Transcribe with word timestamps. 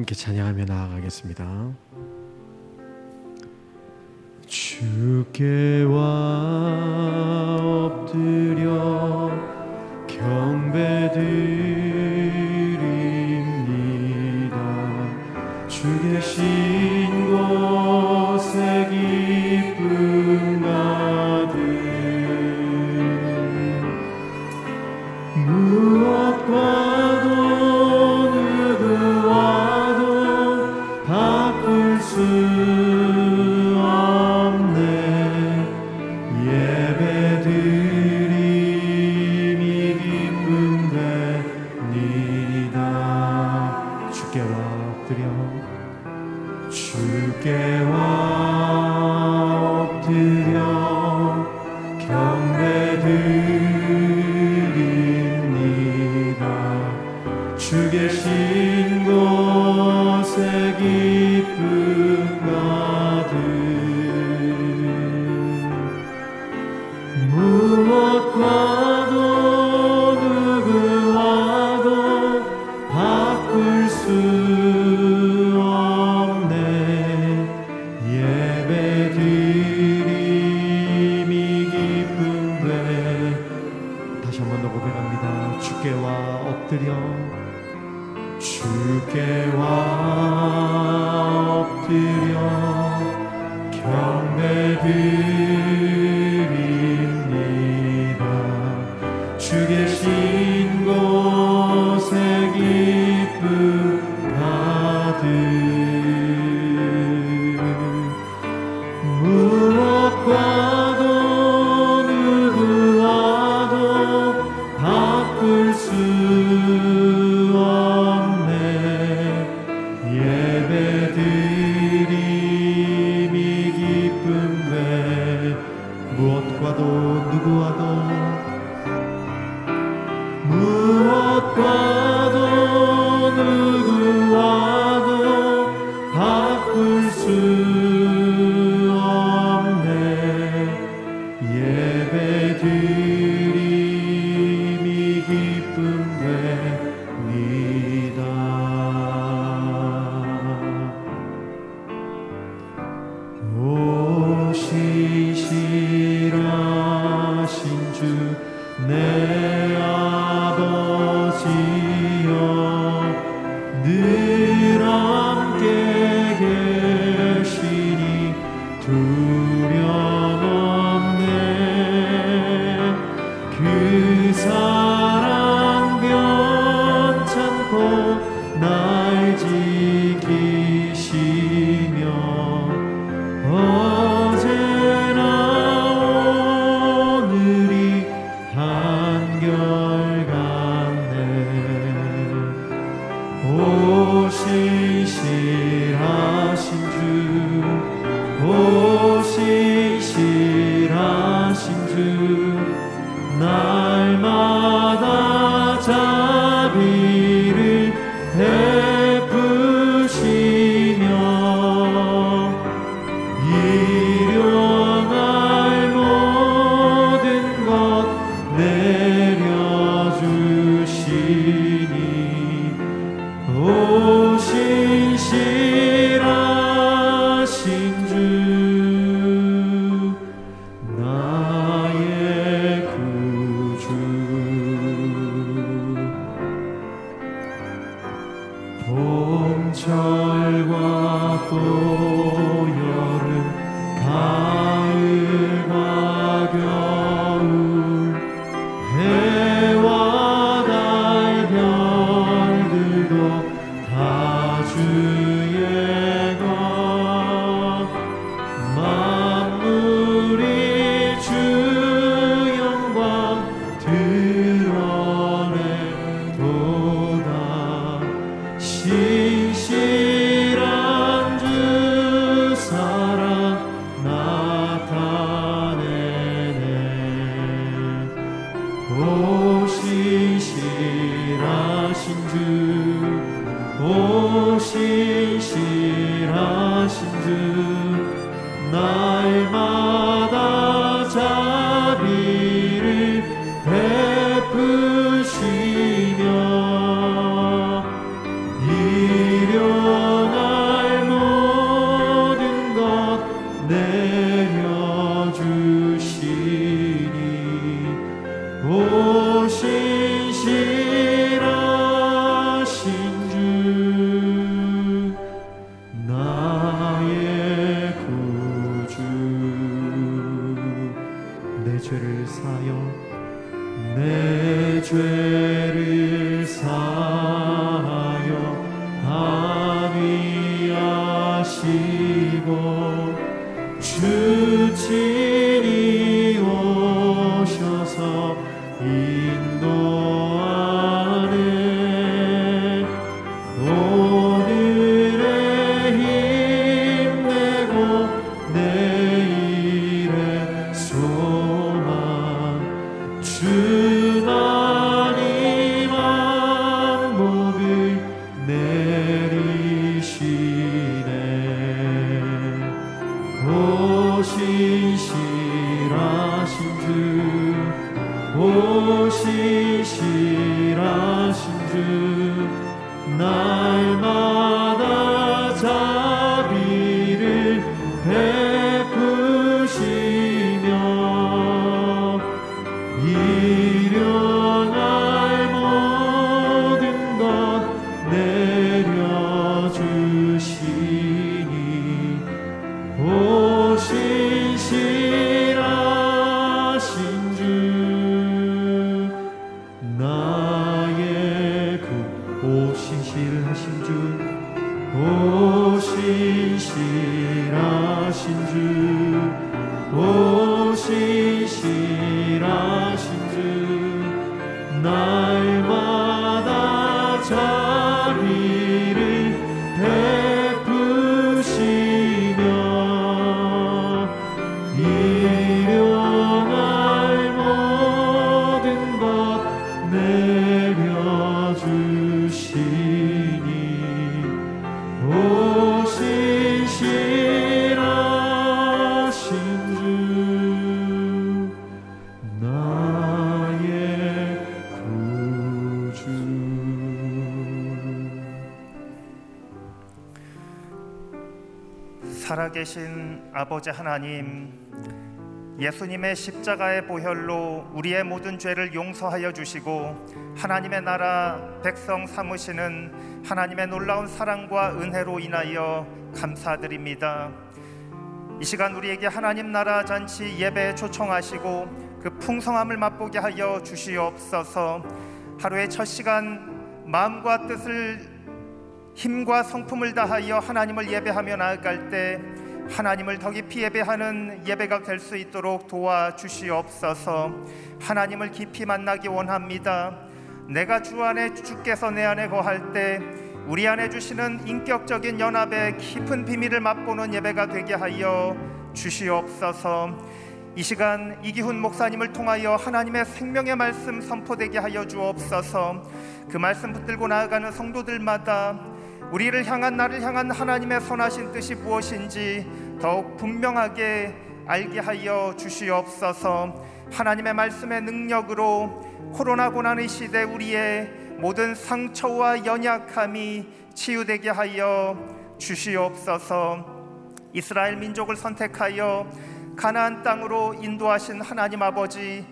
함께 0.00 0.14
찬양하며 0.14 0.64
나아가겠습니다. 0.64 1.74
주께 4.46 5.82
와 5.82 7.09
죄를 321.80 322.26
사여 322.26 323.10
내 323.96 324.82
죄를 324.82 326.46
사여 326.46 326.70
아비하시고 329.06 330.90
주지 333.80 335.29
살아계신 452.60 453.30
아버지 453.32 453.70
하나님, 453.70 454.52
예수님의 455.58 456.14
십자가의 456.14 456.86
보혈로 456.86 457.70
우리의 457.72 458.04
모든 458.04 458.38
죄를 458.38 458.74
용서하여 458.74 459.32
주시고 459.32 460.34
하나님의 460.36 460.82
나라 460.82 461.40
백성 461.62 462.06
삼으시는 462.06 463.22
하나님의 463.24 463.68
놀라운 463.68 464.06
사랑과 464.06 464.72
은혜로 464.72 465.20
인하여 465.20 465.86
감사드립니다. 466.14 467.30
이 468.40 468.44
시간 468.44 468.74
우리에게 468.74 469.06
하나님 469.06 469.52
나라 469.52 469.84
잔치 469.84 470.38
예배에 470.38 470.74
초청하시고 470.74 471.98
그 472.02 472.10
풍성함을 472.18 472.76
맛보게 472.76 473.18
하여 473.18 473.62
주시옵소서. 473.62 474.82
하루의 475.40 475.70
첫 475.70 475.84
시간 475.84 476.84
마음과 476.86 477.46
뜻을 477.46 478.20
힘과 478.94 479.44
성품을 479.44 479.94
다하여 479.94 480.38
하나님을 480.38 480.90
예배하며 480.90 481.36
나아갈 481.36 481.88
때 481.90 482.20
하나님을 482.70 483.18
더 483.18 483.30
깊이 483.30 483.62
예배하는 483.62 484.46
예배가 484.46 484.82
될 484.82 485.00
수 485.00 485.16
있도록 485.16 485.66
도와주시옵소서. 485.66 487.32
하나님을 487.80 488.30
깊이 488.30 488.64
만나기 488.64 489.08
원합니다. 489.08 489.98
내가 490.48 490.82
주 490.82 491.02
안에 491.02 491.34
주께서 491.34 491.90
내 491.90 492.04
안에 492.04 492.28
거할 492.28 492.72
때 492.72 493.00
우리 493.46 493.66
안에 493.66 493.88
주시는 493.88 494.46
인격적인 494.46 495.18
연합의 495.18 495.78
깊은 495.78 496.24
비밀을 496.24 496.60
맛보는 496.60 497.12
예배가 497.14 497.48
되게 497.48 497.74
하여 497.74 498.36
주시옵소서. 498.74 499.98
이 500.56 500.62
시간 500.62 501.18
이기훈 501.22 501.60
목사님을 501.60 502.12
통하여 502.12 502.56
하나님의 502.56 503.04
생명의 503.06 503.56
말씀 503.56 504.00
선포되게 504.00 504.58
하여 504.58 504.86
주옵소서. 504.86 505.82
그 506.30 506.36
말씀 506.36 506.72
붙들고 506.72 507.08
나아가는 507.08 507.50
성도들마다 507.50 508.60
우리를 509.10 509.44
향한 509.46 509.76
나를 509.76 510.02
향한 510.02 510.30
하나님의 510.30 510.80
선하신 510.82 511.32
뜻이 511.32 511.56
무엇인지 511.56 512.78
더욱 512.80 513.16
분명하게 513.16 514.14
알게 514.46 514.78
하여 514.78 515.34
주시옵소서. 515.36 516.54
하나님의 516.92 517.34
말씀의 517.34 517.82
능력으로 517.82 518.80
코로나 519.12 519.50
고난의 519.50 519.88
시대 519.88 520.22
우리의 520.22 520.88
모든 521.18 521.56
상처와 521.56 522.44
연약함이 522.44 523.48
치유되게 523.74 524.30
하여 524.30 524.96
주시옵소서. 525.38 526.64
이스라엘 527.32 527.76
민족을 527.76 528.14
선택하여 528.14 529.10
가나안 529.56 530.02
땅으로 530.04 530.54
인도하신 530.54 531.20
하나님 531.20 531.62
아버지 531.62 532.24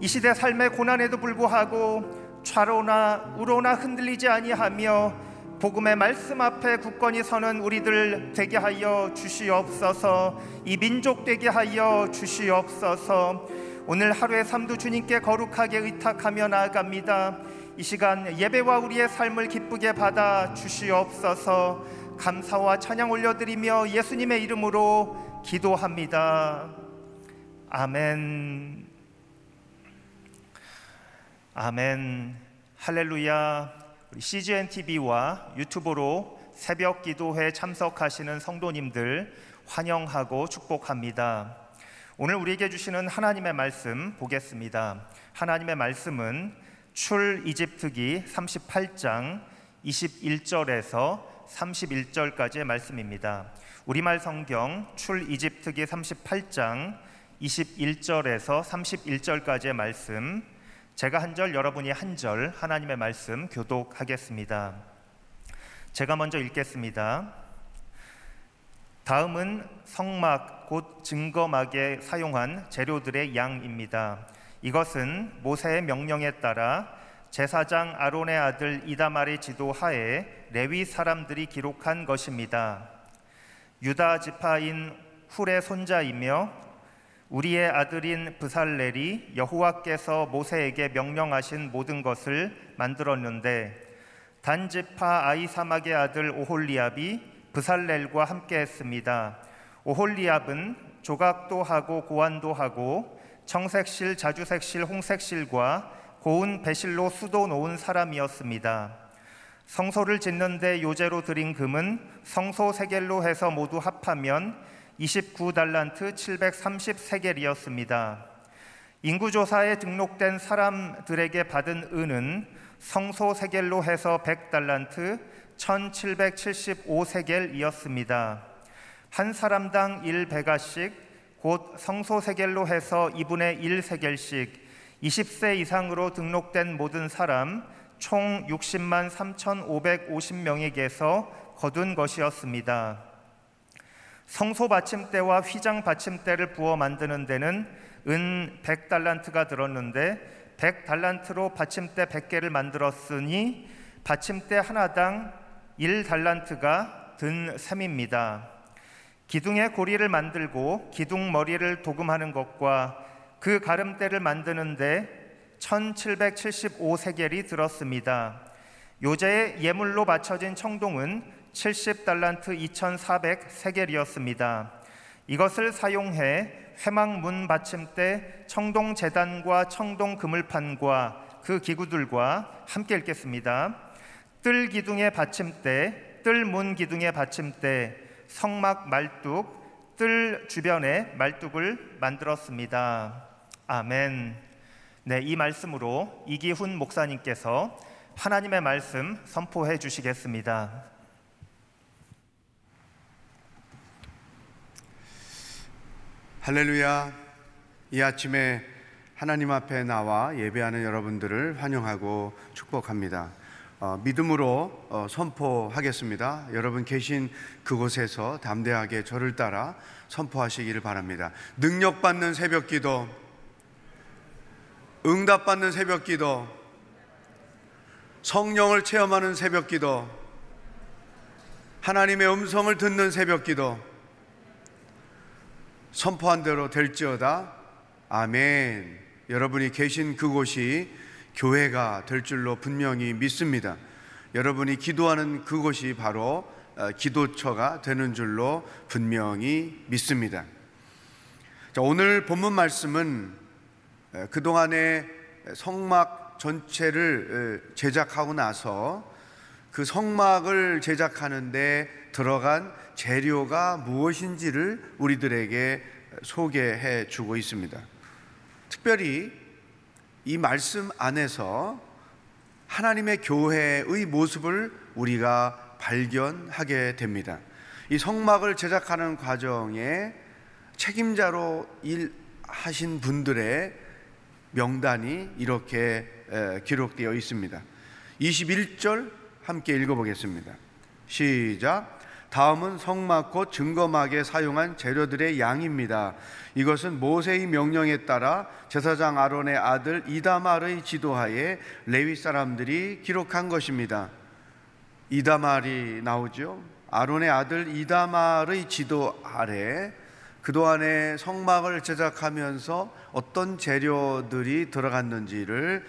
이 0.00 0.08
시대 0.08 0.32
삶의 0.32 0.70
고난에도 0.70 1.18
불구하고 1.18 2.40
좌로나 2.42 3.34
우로나 3.38 3.74
흔들리지 3.74 4.28
아니하며 4.28 5.33
복음의 5.64 5.96
말씀 5.96 6.42
앞에 6.42 6.76
굳건히 6.76 7.22
서는 7.22 7.60
우리들 7.60 8.34
되게 8.34 8.58
하여 8.58 9.10
주시옵소서. 9.14 10.38
이 10.66 10.76
민족 10.76 11.24
되게 11.24 11.48
하여 11.48 12.06
주시옵소서. 12.12 13.48
오늘 13.86 14.12
하루의 14.12 14.44
삶도 14.44 14.76
주님께 14.76 15.20
거룩하게 15.20 15.78
의탁하며 15.78 16.48
나아갑니다. 16.48 17.38
이 17.78 17.82
시간 17.82 18.38
예배와 18.38 18.80
우리의 18.80 19.08
삶을 19.08 19.48
기쁘게 19.48 19.94
받아 19.94 20.52
주시옵소서. 20.52 21.82
감사와 22.18 22.78
찬양 22.78 23.10
올려드리며 23.10 23.88
예수님의 23.88 24.42
이름으로 24.42 25.42
기도합니다. 25.46 26.68
아멘. 27.70 28.86
아멘. 31.54 32.36
할렐루야 32.76 33.83
CGN 34.18 34.68
TV와 34.68 35.54
유튜브로 35.56 36.38
새벽 36.54 37.02
기도회 37.02 37.52
참석하시는 37.52 38.38
성도님들 38.38 39.34
환영하고 39.66 40.48
축복합니다. 40.48 41.56
오늘 42.16 42.36
우리에게 42.36 42.70
주시는 42.70 43.08
하나님의 43.08 43.52
말씀 43.54 44.14
보겠습니다. 44.18 45.08
하나님의 45.32 45.74
말씀은 45.74 46.54
출 46.92 47.42
이집트기 47.44 48.24
38장 48.26 49.42
21절에서 49.84 51.24
31절까지의 51.48 52.62
말씀입니다. 52.62 53.52
우리말 53.84 54.20
성경 54.20 54.86
출 54.94 55.28
이집트기 55.28 55.84
38장 55.86 56.96
21절에서 57.42 58.62
31절까지의 58.62 59.72
말씀 59.72 60.53
제가 60.96 61.20
한 61.20 61.34
절 61.34 61.54
여러분이 61.54 61.90
한 61.90 62.16
절 62.16 62.52
하나님의 62.56 62.96
말씀 62.96 63.48
교독하겠습니다. 63.48 64.74
제가 65.92 66.14
먼저 66.14 66.38
읽겠습니다. 66.38 67.32
다음은 69.02 69.68
성막 69.84 70.68
곧 70.68 71.02
증거막에 71.02 71.98
사용한 72.00 72.70
재료들의 72.70 73.34
양입니다. 73.34 74.26
이것은 74.62 75.32
모세의 75.42 75.82
명령에 75.82 76.30
따라 76.40 76.94
제사장 77.30 77.94
아론의 77.98 78.38
아들 78.38 78.82
이다말의 78.86 79.40
지도 79.40 79.72
하에 79.72 80.46
레위 80.52 80.84
사람들이 80.84 81.46
기록한 81.46 82.04
것입니다. 82.04 82.88
유다 83.82 84.20
지파인 84.20 84.96
훌의 85.28 85.60
손자이며 85.60 86.52
우리의 87.34 87.68
아들인 87.68 88.36
브살렐이 88.38 89.32
여호와께서 89.34 90.26
모세에게 90.26 90.90
명령하신 90.90 91.72
모든 91.72 92.00
것을 92.00 92.56
만들었는데 92.76 93.74
단지파 94.40 95.26
아이사막의 95.26 95.94
아들 95.94 96.30
오홀리압이 96.30 97.20
브살렐과 97.52 98.24
함께했습니다. 98.24 99.38
오홀리압은 99.82 100.76
조각도 101.02 101.64
하고 101.64 102.04
고안도 102.04 102.54
하고 102.54 103.20
청색실, 103.46 104.16
자주색실, 104.16 104.84
홍색실과 104.84 105.90
고운 106.20 106.62
배실로 106.62 107.10
수도 107.10 107.48
놓은 107.48 107.78
사람이었습니다. 107.78 108.96
성소를 109.66 110.20
짓는데 110.20 110.82
요제로 110.82 111.22
드린 111.22 111.52
금은 111.52 111.98
성소 112.22 112.70
세겔로 112.70 113.26
해서 113.26 113.50
모두 113.50 113.78
합하면 113.78 114.56
29달란트 115.00 116.14
730세겔이었습니다. 116.14 118.24
인구조사에 119.02 119.78
등록된 119.78 120.38
사람들에게 120.38 121.42
받은 121.44 121.90
은은 121.92 122.46
성소 122.78 123.34
세겔로 123.34 123.84
해서 123.84 124.22
100달란트 124.22 125.20
1775세겔이었습니다. 125.56 128.42
한 129.10 129.32
사람당 129.32 130.02
1베가씩 130.02 130.92
곧 131.38 131.74
성소 131.76 132.20
세겔로 132.20 132.66
해서 132.66 133.08
2분의 133.14 133.60
1세겔씩 133.60 134.50
20세 135.02 135.56
이상으로 135.58 136.12
등록된 136.12 136.76
모든 136.76 137.08
사람 137.08 137.64
총 137.98 138.44
60만 138.48 139.08
3,550명에게서 139.10 141.56
거둔 141.56 141.94
것이었습니다. 141.94 143.13
성소 144.26 144.68
받침대와 144.68 145.40
휘장 145.40 145.84
받침대를 145.84 146.52
부어 146.52 146.76
만드는 146.76 147.26
데는 147.26 147.66
은 148.08 148.58
100달란트가 148.62 149.48
들었는데 149.48 150.54
100달란트로 150.56 151.54
받침대 151.54 152.06
100개를 152.06 152.50
만들었으니 152.50 153.68
받침대 154.04 154.58
하나당 154.58 155.32
1달란트가 155.78 157.16
든 157.16 157.56
셈입니다. 157.56 158.48
기둥의 159.26 159.72
고리를 159.72 160.06
만들고 160.08 160.90
기둥 160.92 161.32
머리를 161.32 161.82
도금하는 161.82 162.32
것과 162.32 162.98
그 163.40 163.60
가름대를 163.60 164.20
만드는데 164.20 165.24
1775세겔이 165.58 167.48
들었습니다. 167.48 168.40
요제의 169.02 169.62
예물로 169.62 170.04
바쳐진 170.04 170.54
청동은 170.54 171.22
70달란트 171.54 172.58
2400세겔이었습니다. 172.76 174.70
이것을 175.28 175.72
사용해 175.72 176.52
회망문 176.84 177.48
받침대 177.48 178.44
청동 178.46 178.94
재단과 178.94 179.68
청동 179.68 180.18
그물판과 180.18 181.40
그 181.42 181.60
기구들과 181.60 182.64
함께 182.66 182.96
읽겠습니다. 182.96 183.76
뜰 184.42 184.68
기둥의 184.68 185.12
받침대, 185.12 186.20
뜰 186.22 186.44
문 186.44 186.74
기둥의 186.74 187.12
받침대, 187.12 187.96
성막 188.26 188.88
말뚝, 188.88 189.96
뜰 189.96 190.46
주변에 190.48 191.12
말뚝을 191.16 191.98
만들었습니다. 192.00 193.28
아멘. 193.66 194.36
네, 195.04 195.20
이 195.22 195.36
말씀으로 195.36 196.24
이기훈 196.26 196.76
목사님께서 196.76 197.78
하나님의 198.16 198.60
말씀 198.60 199.18
선포해 199.24 199.78
주시겠습니다. 199.78 200.93
할렐루야. 206.44 207.10
이 207.90 208.02
아침에 208.02 208.62
하나님 209.14 209.50
앞에 209.50 209.82
나와 209.82 210.36
예배하는 210.36 210.84
여러분들을 210.84 211.62
환영하고 211.62 212.38
축복합니다. 212.52 213.30
어, 213.80 213.98
믿음으로 214.04 214.86
어, 214.90 215.06
선포하겠습니다. 215.08 216.48
여러분 216.52 216.84
계신 216.84 217.30
그곳에서 217.64 218.40
담대하게 218.42 219.04
저를 219.04 219.36
따라 219.36 219.74
선포하시기를 220.08 220.82
바랍니다. 220.82 221.32
능력받는 221.56 222.34
새벽 222.34 222.66
기도, 222.66 223.08
응답받는 225.06 225.72
새벽 225.72 226.04
기도, 226.04 226.46
성령을 228.20 228.84
체험하는 228.84 229.34
새벽 229.34 229.66
기도, 229.66 230.06
하나님의 231.80 232.30
음성을 232.30 232.76
듣는 232.76 233.10
새벽 233.10 233.44
기도, 233.44 233.93
선포한 235.94 236.42
대로 236.42 236.70
될지어다. 236.70 237.52
아멘. 238.08 238.98
여러분이 239.30 239.70
계신 239.70 240.16
그곳이 240.16 240.90
교회가 241.36 242.04
될 242.04 242.24
줄로 242.24 242.56
분명히 242.56 243.14
믿습니다. 243.14 243.76
여러분이 244.34 244.76
기도하는 244.76 245.44
그곳이 245.44 245.94
바로 245.94 246.52
어, 246.76 246.90
기도처가 246.90 247.80
되는 247.80 248.12
줄로 248.12 248.68
분명히 248.88 249.84
믿습니다. 249.86 250.44
자, 251.72 251.80
오늘 251.80 252.26
본문 252.26 252.52
말씀은 252.54 253.32
그동안에 254.30 255.06
성막 255.54 256.40
전체를 256.40 257.70
제작하고 257.76 258.34
나서 258.34 259.13
그 259.74 259.84
성막을 259.84 260.80
제작하는데 260.80 261.88
들어간 262.12 262.72
재료가 262.94 263.78
무엇인지를 263.78 264.80
우리들에게 264.98 265.82
소개해 266.22 267.08
주고 267.08 267.36
있습니다. 267.36 267.76
특별히 268.68 269.32
이 270.24 270.38
말씀 270.38 270.90
안에서 270.96 271.82
하나님의 272.68 273.16
교회의 273.22 274.06
모습을 274.06 274.72
우리가 274.94 275.76
발견하게 275.80 276.94
됩니다. 276.94 277.40
이 277.90 277.98
성막을 277.98 278.54
제작하는 278.54 279.16
과정에 279.16 280.14
책임자로 280.76 281.68
일하신 281.82 283.00
분들의 283.00 283.74
명단이 284.52 285.30
이렇게 285.36 286.06
기록되어 286.64 287.12
있습니다. 287.12 287.60
21절 288.20 289.23
함께 289.44 289.76
읽어보겠습니다. 289.76 290.52
시작. 291.06 292.00
다음은 292.30 292.78
성막 292.78 293.30
곧 293.30 293.52
증거막에 293.52 294.24
사용한 294.24 294.76
재료들의 294.76 295.38
양입니다. 295.38 296.14
이것은 296.56 296.98
모세의 296.98 297.46
명령에 297.46 297.98
따라 298.06 298.48
제사장 298.68 299.18
아론의 299.18 299.56
아들 299.56 300.02
이다말의 300.08 300.82
지도하에 300.82 301.60
레위 301.86 302.16
사람들이 302.16 303.02
기록한 303.02 303.48
것입니다. 303.48 304.08
이다말이 305.10 306.00
나오죠. 306.02 306.60
아론의 306.90 307.30
아들 307.30 307.68
이다말의 307.76 308.68
지도 308.68 309.20
아래 309.22 309.92
그동안에 310.42 311.16
성막을 311.16 311.82
제작하면서 311.82 312.94
어떤 313.12 313.58
재료들이 313.58 314.70
들어갔는지를 314.70 315.84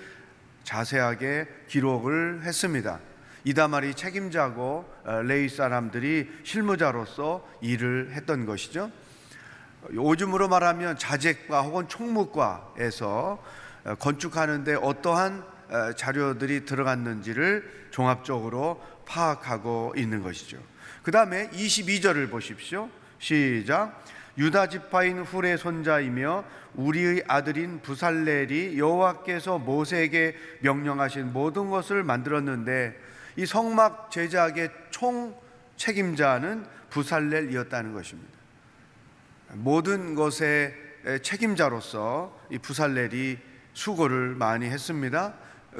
자세하게 0.63 1.47
기록을 1.67 2.43
했습니다. 2.43 2.99
이다말이 3.45 3.93
책임자고 3.93 4.85
어, 5.05 5.21
레이 5.21 5.47
사람들이 5.47 6.29
실무자로서 6.43 7.47
일을 7.61 8.11
했던 8.13 8.45
것이죠. 8.45 8.91
요즘으로 9.93 10.47
말하면 10.47 10.97
자재과 10.97 11.61
혹은 11.61 11.87
총무과에서 11.87 13.43
어, 13.85 13.95
건축하는데 13.95 14.75
어떠한 14.75 15.45
어, 15.69 15.93
자료들이 15.93 16.65
들어갔는지를 16.65 17.87
종합적으로 17.91 18.83
파악하고 19.05 19.93
있는 19.95 20.23
것이죠. 20.23 20.57
그 21.03 21.11
다음에 21.11 21.49
22절을 21.51 22.31
보십시오. 22.31 22.89
시작. 23.19 24.03
유다 24.39 24.69
지파인 24.69 25.19
훌의 25.21 25.59
손자이며 25.59 26.43
우리의 26.73 27.23
아들인 27.27 27.79
부살렐이 27.81 28.77
여호와께서 28.79 29.59
모세에게 29.59 30.35
명령하신 30.61 31.31
모든 31.31 31.69
것을 31.69 32.03
만들었는데 32.03 33.05
이 33.35 33.45
성막 33.45 34.11
제작의 34.11 34.69
총 34.91 35.35
책임자는 35.75 36.65
부살렐이었다는 36.89 37.93
것입니다. 37.93 38.31
모든 39.53 40.15
것의 40.15 40.73
책임자로서 41.21 42.39
이 42.49 42.57
부살렐이 42.57 43.37
수고를 43.73 44.35
많이 44.35 44.67
했습니다. 44.67 45.33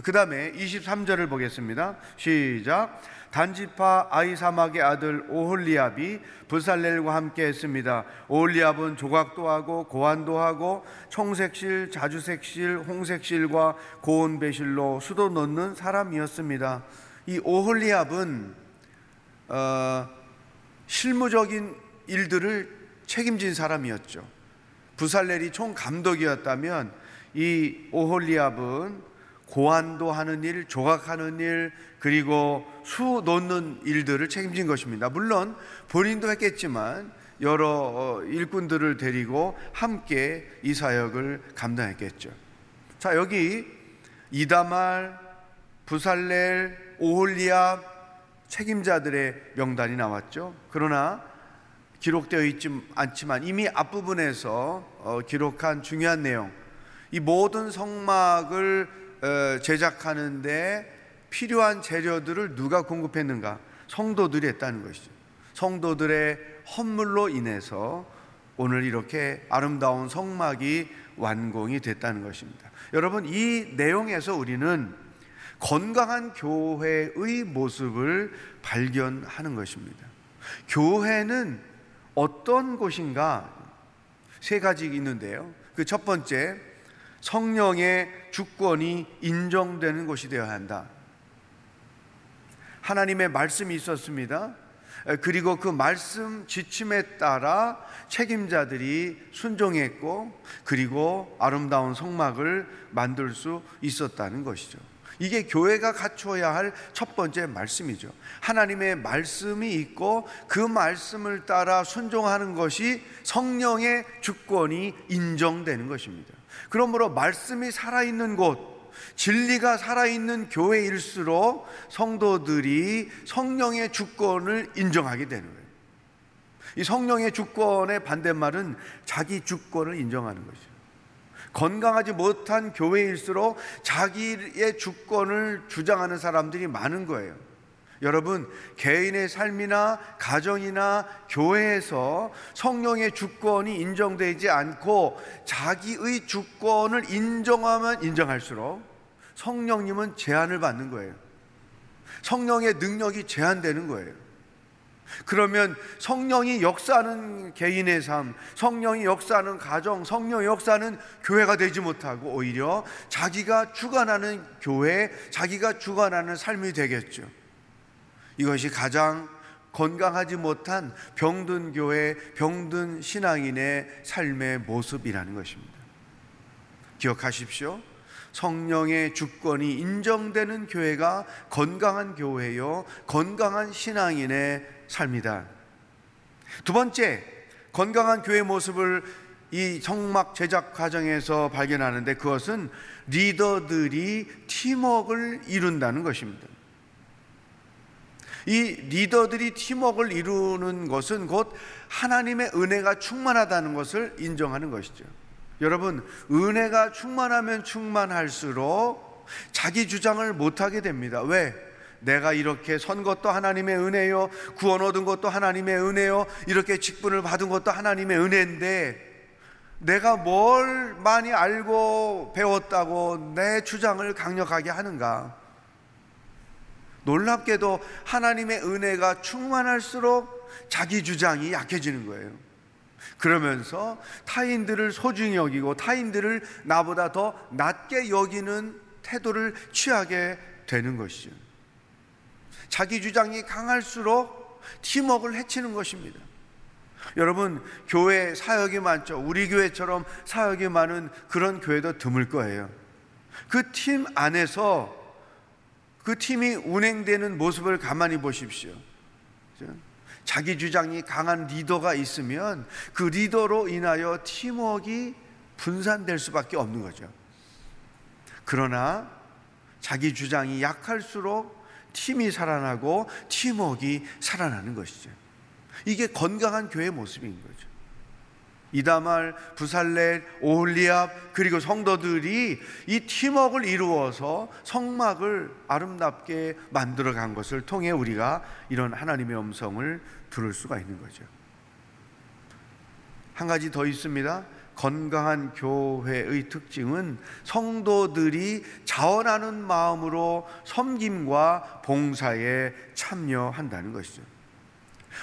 그 0.03 0.11
다음에 0.11 0.51
23절을 0.51 1.29
보겠습니다. 1.29 1.95
시작. 2.17 3.01
단지파 3.31 4.07
아이사막의 4.11 4.81
아들 4.81 5.25
오홀리압이 5.29 6.19
부살렐과 6.47 7.15
함께 7.15 7.45
했습니다. 7.47 8.05
오홀리압은 8.27 8.97
조각도 8.97 9.49
하고 9.49 9.85
고안도 9.85 10.37
하고 10.37 10.85
청색실, 11.09 11.91
자주색실, 11.91 12.83
홍색실과 12.87 13.75
고운 14.01 14.39
배실로 14.39 14.99
수도 15.01 15.29
넣는 15.29 15.75
사람이었습니다. 15.75 16.83
이 17.27 17.39
오홀리압은 17.43 18.53
어, 19.47 20.09
실무적인 20.87 21.75
일들을 22.07 22.69
책임진 23.05 23.53
사람이었죠. 23.53 24.27
부살렐이 24.97 25.51
총 25.51 25.73
감독이었다면 25.73 26.91
이 27.33 27.87
오홀리압은 27.91 29.15
고안도 29.47 30.11
하는 30.11 30.43
일, 30.43 30.65
조각하는 30.67 31.39
일, 31.39 31.71
그리고 31.99 32.65
수 32.83 33.21
놓는 33.23 33.81
일들을 33.83 34.29
책임진 34.29 34.67
것입니다. 34.67 35.09
물론 35.09 35.55
본인도 35.87 36.29
했겠지만 36.31 37.11
여러 37.41 37.67
어, 37.69 38.23
일꾼들을 38.23 38.97
데리고 38.97 39.57
함께 39.73 40.47
이 40.63 40.73
사역을 40.73 41.41
감당했겠죠. 41.55 42.29
자, 42.99 43.15
여기 43.15 43.65
이다말, 44.31 45.19
부살렐, 45.85 46.84
오홀리압 46.99 47.95
책임자들의 48.47 49.53
명단이 49.55 49.95
나왔죠. 49.95 50.53
그러나 50.69 51.23
기록되어 51.99 52.43
있지 52.43 52.69
않지만 52.95 53.43
이미 53.43 53.67
앞부분에서 53.67 54.93
어, 54.99 55.19
기록한 55.25 55.81
중요한 55.81 56.23
내용, 56.23 56.51
이 57.11 57.19
모든 57.19 57.71
성막을 57.71 58.87
어, 59.21 59.59
제작하는데 59.61 60.93
필요한 61.29 61.81
재료들을 61.81 62.55
누가 62.55 62.83
공급했는가? 62.83 63.59
성도들이 63.87 64.47
했다는 64.47 64.83
것이죠. 64.83 65.09
성도들의 65.53 66.37
헌물로 66.77 67.29
인해서 67.29 68.05
오늘 68.57 68.83
이렇게 68.83 69.45
아름다운 69.49 70.07
성막이 70.09 70.89
완공이 71.17 71.79
됐다는 71.79 72.23
것입니다. 72.23 72.71
여러분, 72.93 73.25
이 73.25 73.73
내용에서 73.75 74.35
우리는 74.35 74.93
건강한 75.59 76.33
교회의 76.33 77.43
모습을 77.43 78.33
발견하는 78.61 79.55
것입니다. 79.55 80.05
교회는 80.67 81.59
어떤 82.13 82.77
곳인가 82.77 83.53
세 84.39 84.59
가지 84.59 84.85
있는데요. 84.85 85.53
그 85.75 85.83
첫 85.85 86.05
번째, 86.05 86.59
성령의 87.21 88.09
주권이 88.31 89.07
인정되는 89.21 90.05
곳이 90.07 90.29
되어야 90.29 90.49
한다. 90.49 90.85
하나님의 92.81 93.29
말씀이 93.29 93.73
있었습니다. 93.75 94.55
그리고 95.21 95.57
그 95.57 95.67
말씀 95.67 96.45
지침에 96.47 97.17
따라 97.17 97.83
책임자들이 98.09 99.29
순종했고 99.31 100.43
그리고 100.63 101.35
아름다운 101.39 101.93
성막을 101.93 102.67
만들 102.91 103.33
수 103.33 103.61
있었다는 103.81 104.43
것이죠. 104.43 104.77
이게 105.19 105.43
교회가 105.43 105.93
갖춰야 105.93 106.53
할 106.53 106.73
첫 106.93 107.15
번째 107.15 107.45
말씀이죠. 107.47 108.11
하나님의 108.39 108.95
말씀이 108.97 109.73
있고 109.73 110.27
그 110.47 110.59
말씀을 110.59 111.45
따라 111.45 111.83
순종하는 111.83 112.55
것이 112.55 113.03
성령의 113.23 114.05
주권이 114.21 114.93
인정되는 115.09 115.87
것입니다. 115.87 116.33
그러므로 116.69 117.09
말씀이 117.09 117.71
살아있는 117.71 118.35
곳, 118.35 118.93
진리가 119.15 119.77
살아있는 119.77 120.49
교회일수록 120.49 121.67
성도들이 121.89 123.11
성령의 123.25 123.91
주권을 123.91 124.71
인정하게 124.75 125.27
되는 125.27 125.43
거예요. 125.43 125.65
이 126.77 126.83
성령의 126.83 127.31
주권의 127.31 128.03
반대말은 128.03 128.75
자기 129.05 129.41
주권을 129.41 129.95
인정하는 129.99 130.45
것이죠. 130.45 130.74
건강하지 131.55 132.11
못한 132.11 132.73
교회일수록 132.73 133.57
자기의 133.81 134.77
주권을 134.77 135.63
주장하는 135.69 136.17
사람들이 136.17 136.67
많은 136.67 137.07
거예요. 137.07 137.33
여러분, 138.01 138.47
개인의 138.75 139.29
삶이나 139.29 139.97
가정이나 140.19 141.07
교회에서 141.29 142.31
성령의 142.53 143.13
주권이 143.13 143.79
인정되지 143.79 144.49
않고 144.49 145.17
자기의 145.45 146.27
주권을 146.27 147.09
인정하면 147.09 148.03
인정할수록 148.03 148.81
성령님은 149.35 150.17
제한을 150.17 150.59
받는 150.59 150.91
거예요. 150.91 151.13
성령의 152.21 152.75
능력이 152.75 153.27
제한되는 153.27 153.87
거예요. 153.87 154.24
그러면 155.25 155.75
성령이 155.99 156.61
역사하는 156.61 157.53
개인의 157.53 158.01
삶, 158.01 158.33
성령이 158.55 159.05
역사하는 159.05 159.57
가정, 159.57 160.03
성령이 160.03 160.45
역사하는 160.45 160.97
교회가 161.23 161.55
되지 161.57 161.79
못하고 161.79 162.33
오히려 162.33 162.83
자기가 163.09 163.73
주관하는 163.73 164.43
교회, 164.61 165.11
자기가 165.31 165.79
주관하는 165.79 166.35
삶이 166.35 166.73
되겠죠. 166.73 167.23
이것이 168.37 168.69
가장 168.69 169.29
건강하지 169.71 170.37
못한 170.37 170.93
병든 171.15 171.73
교회, 171.73 172.15
병든 172.35 173.01
신앙인의 173.01 174.01
삶의 174.03 174.59
모습이라는 174.59 175.35
것입니다. 175.35 175.73
기억하십시오. 176.97 177.81
성령의 178.35 179.13
주권이 179.13 179.75
인정되는 179.75 180.67
교회가 180.67 181.25
건강한 181.49 182.15
교회요, 182.15 182.83
건강한 183.07 183.71
신앙인의 183.71 184.67
삶이다. 184.89 185.45
두 186.65 186.73
번째, 186.73 187.23
건강한 187.71 188.23
교회 188.23 188.41
모습을 188.41 189.03
이 189.51 189.79
성막 189.81 190.35
제작 190.35 190.73
과정에서 190.73 191.49
발견하는데 191.49 192.15
그것은 192.15 192.69
리더들이 193.07 194.27
팀워크를 194.47 195.39
이룬다는 195.47 196.03
것입니다. 196.03 196.45
이 198.47 198.51
리더들이 198.53 199.53
팀워크를 199.53 200.11
이루는 200.11 200.89
것은 200.89 201.27
곧 201.27 201.53
하나님의 201.87 202.51
은혜가 202.53 202.99
충만하다는 202.99 203.75
것을 203.75 204.13
인정하는 204.19 204.71
것이죠. 204.71 205.05
여러분, 205.61 206.05
은혜가 206.31 206.91
충만하면 206.91 207.63
충만할수록 207.63 209.25
자기 209.51 209.87
주장을 209.87 210.33
못하게 210.33 210.81
됩니다. 210.81 211.21
왜? 211.21 211.53
내가 211.99 212.33
이렇게 212.33 212.77
선 212.77 213.03
것도 213.03 213.29
하나님의 213.29 213.77
은혜요. 213.77 214.29
구원 214.57 214.81
얻은 214.81 215.05
것도 215.05 215.29
하나님의 215.29 215.75
은혜요. 215.75 216.27
이렇게 216.47 216.77
직분을 216.77 217.21
받은 217.23 217.49
것도 217.49 217.71
하나님의 217.71 218.19
은혜인데 218.19 219.15
내가 219.79 220.15
뭘 220.15 220.93
많이 220.95 221.33
알고 221.33 222.33
배웠다고 222.35 223.33
내 223.35 223.63
주장을 223.63 224.13
강력하게 224.13 224.69
하는가? 224.69 225.35
놀랍게도 227.03 227.79
하나님의 228.03 228.63
은혜가 228.63 229.21
충만할수록 229.21 230.49
자기 230.69 231.03
주장이 231.03 231.53
약해지는 231.53 232.05
거예요. 232.07 232.31
그러면서 233.17 234.01
타인들을 234.25 234.91
소중히 234.91 235.35
여기고 235.35 235.75
타인들을 235.75 236.43
나보다 236.63 237.11
더 237.11 237.39
낮게 237.51 238.09
여기는 238.09 238.79
태도를 239.01 239.53
취하게 239.71 240.37
되는 240.67 240.97
것이죠. 240.97 241.31
자기 242.69 243.01
주장이 243.01 243.43
강할수록 243.43 244.61
팀워크를 244.81 245.35
해치는 245.35 245.73
것입니다. 245.73 246.19
여러분, 247.17 247.63
교회 247.87 248.33
사역이 248.33 248.79
많죠. 248.79 249.19
우리 249.19 249.47
교회처럼 249.47 250.05
사역이 250.25 250.69
많은 250.69 251.09
그런 251.29 251.61
교회도 251.61 251.99
드물 251.99 252.29
거예요. 252.29 252.69
그 253.49 253.71
팀 253.71 254.05
안에서 254.15 254.93
그 256.03 256.17
팀이 256.17 256.55
운행되는 256.55 257.37
모습을 257.37 257.77
가만히 257.77 258.17
보십시오. 258.17 258.73
자기 260.25 260.57
주장이 260.57 261.03
강한 261.03 261.47
리더가 261.47 261.93
있으면 261.93 262.67
그 262.93 263.03
리더로 263.03 263.69
인하여 263.69 264.19
팀워크가 264.23 265.17
분산될 265.57 266.19
수밖에 266.19 266.57
없는 266.57 266.81
거죠. 266.81 267.09
그러나 268.43 269.09
자기 269.79 270.13
주장이 270.13 270.61
약할수록 270.61 271.63
팀이 271.93 272.31
살아나고 272.31 273.09
팀워크가 273.29 274.05
살아나는 274.19 274.75
것이죠. 274.75 275.09
이게 275.85 276.07
건강한 276.07 276.69
교회 276.69 276.89
모습인 276.89 277.41
거죠. 277.41 277.54
이다말, 278.75 279.33
부살렛, 279.55 280.21
오홀리압 280.41 281.33
그리고 281.33 281.61
성도들이 281.61 282.59
이 282.87 282.99
팀워크를 282.99 283.65
이루어서 283.65 284.49
성막을 284.63 285.49
아름답게 285.69 286.57
만들어 286.71 287.13
간 287.13 287.33
것을 287.33 287.61
통해 287.61 287.91
우리가 287.91 288.43
이런 288.67 288.91
하나님의 288.91 289.37
음성을 289.37 290.01
들을 290.29 290.53
수가 290.53 290.79
있는 290.79 290.99
거죠. 291.01 291.23
한 293.33 293.47
가지 293.47 293.71
더 293.71 293.85
있습니다. 293.85 294.45
건강한 294.75 295.53
교회의 295.53 296.49
특징은 296.49 297.17
성도들이 297.45 298.63
자원하는 298.83 299.55
마음으로 299.65 300.45
섬김과 300.65 301.81
봉사에 301.85 302.73
참여한다는 302.93 303.93
것이죠. 303.93 304.21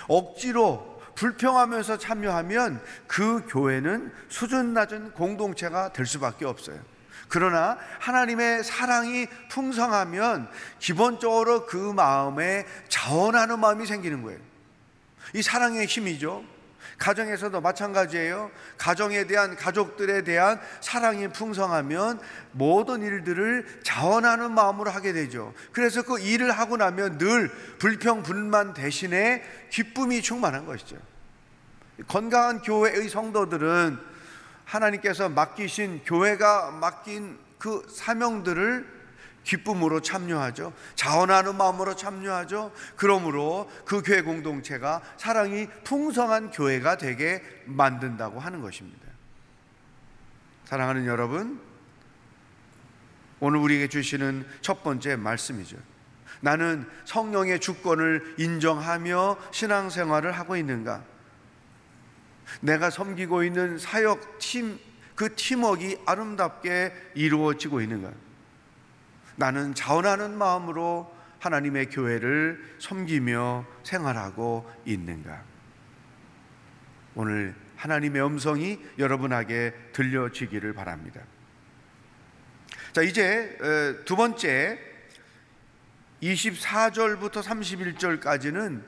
억지로 0.08 1.01
불평하면서 1.22 1.98
참여하면 1.98 2.82
그 3.06 3.46
교회는 3.48 4.12
수준 4.28 4.74
낮은 4.74 5.12
공동체가 5.12 5.92
될 5.92 6.04
수밖에 6.04 6.44
없어요. 6.44 6.80
그러나 7.28 7.78
하나님의 8.00 8.64
사랑이 8.64 9.28
풍성하면 9.48 10.50
기본적으로 10.80 11.66
그 11.66 11.76
마음에 11.76 12.66
자원하는 12.88 13.60
마음이 13.60 13.86
생기는 13.86 14.22
거예요. 14.22 14.40
이 15.32 15.42
사랑의 15.42 15.86
힘이죠. 15.86 16.44
가정에서도 16.98 17.60
마찬가지예요. 17.60 18.50
가정에 18.76 19.24
대한 19.26 19.54
가족들에 19.54 20.22
대한 20.24 20.60
사랑이 20.80 21.28
풍성하면 21.28 22.20
모든 22.50 23.00
일들을 23.00 23.80
자원하는 23.84 24.52
마음으로 24.52 24.90
하게 24.90 25.12
되죠. 25.12 25.54
그래서 25.70 26.02
그 26.02 26.18
일을 26.18 26.50
하고 26.50 26.76
나면 26.76 27.18
늘 27.18 27.48
불평 27.78 28.24
불만 28.24 28.74
대신에 28.74 29.42
기쁨이 29.70 30.20
충만한 30.20 30.66
것이죠. 30.66 31.11
건강한 32.08 32.60
교회의 32.62 33.08
성도들은 33.08 33.98
하나님께서 34.64 35.28
맡기신 35.28 36.02
교회가 36.04 36.70
맡긴 36.70 37.38
그 37.58 37.86
사명들을 37.88 39.02
기쁨으로 39.44 40.00
참여하죠. 40.00 40.72
자원하는 40.94 41.56
마음으로 41.56 41.96
참여하죠. 41.96 42.72
그러므로 42.96 43.70
그 43.84 44.02
교회 44.02 44.22
공동체가 44.22 45.02
사랑이 45.16 45.66
풍성한 45.84 46.52
교회가 46.52 46.96
되게 46.96 47.42
만든다고 47.66 48.40
하는 48.40 48.60
것입니다. 48.62 49.00
사랑하는 50.64 51.06
여러분, 51.06 51.60
오늘 53.40 53.58
우리에게 53.58 53.88
주시는 53.88 54.46
첫 54.60 54.84
번째 54.84 55.16
말씀이죠. 55.16 55.76
나는 56.40 56.88
성령의 57.04 57.60
주권을 57.60 58.36
인정하며 58.38 59.36
신앙생활을 59.50 60.32
하고 60.32 60.56
있는가? 60.56 61.11
내가 62.60 62.90
섬기고 62.90 63.44
있는 63.44 63.78
사역 63.78 64.38
팀, 64.38 64.78
그 65.14 65.34
팀워크가 65.34 66.02
아름답게 66.06 66.92
이루어지고 67.14 67.80
있는가? 67.80 68.12
나는 69.36 69.74
자원하는 69.74 70.36
마음으로 70.36 71.12
하나님의 71.40 71.90
교회를 71.90 72.76
섬기며 72.78 73.66
생활하고 73.82 74.70
있는가? 74.84 75.42
오늘 77.14 77.54
하나님의 77.76 78.24
음성이 78.24 78.78
여러분에게 78.98 79.74
들려지기를 79.92 80.72
바랍니다. 80.72 81.20
자, 82.92 83.02
이제 83.02 83.58
두 84.04 84.14
번째 84.14 84.78
24절부터 86.22 87.42
31절까지는 87.42 88.82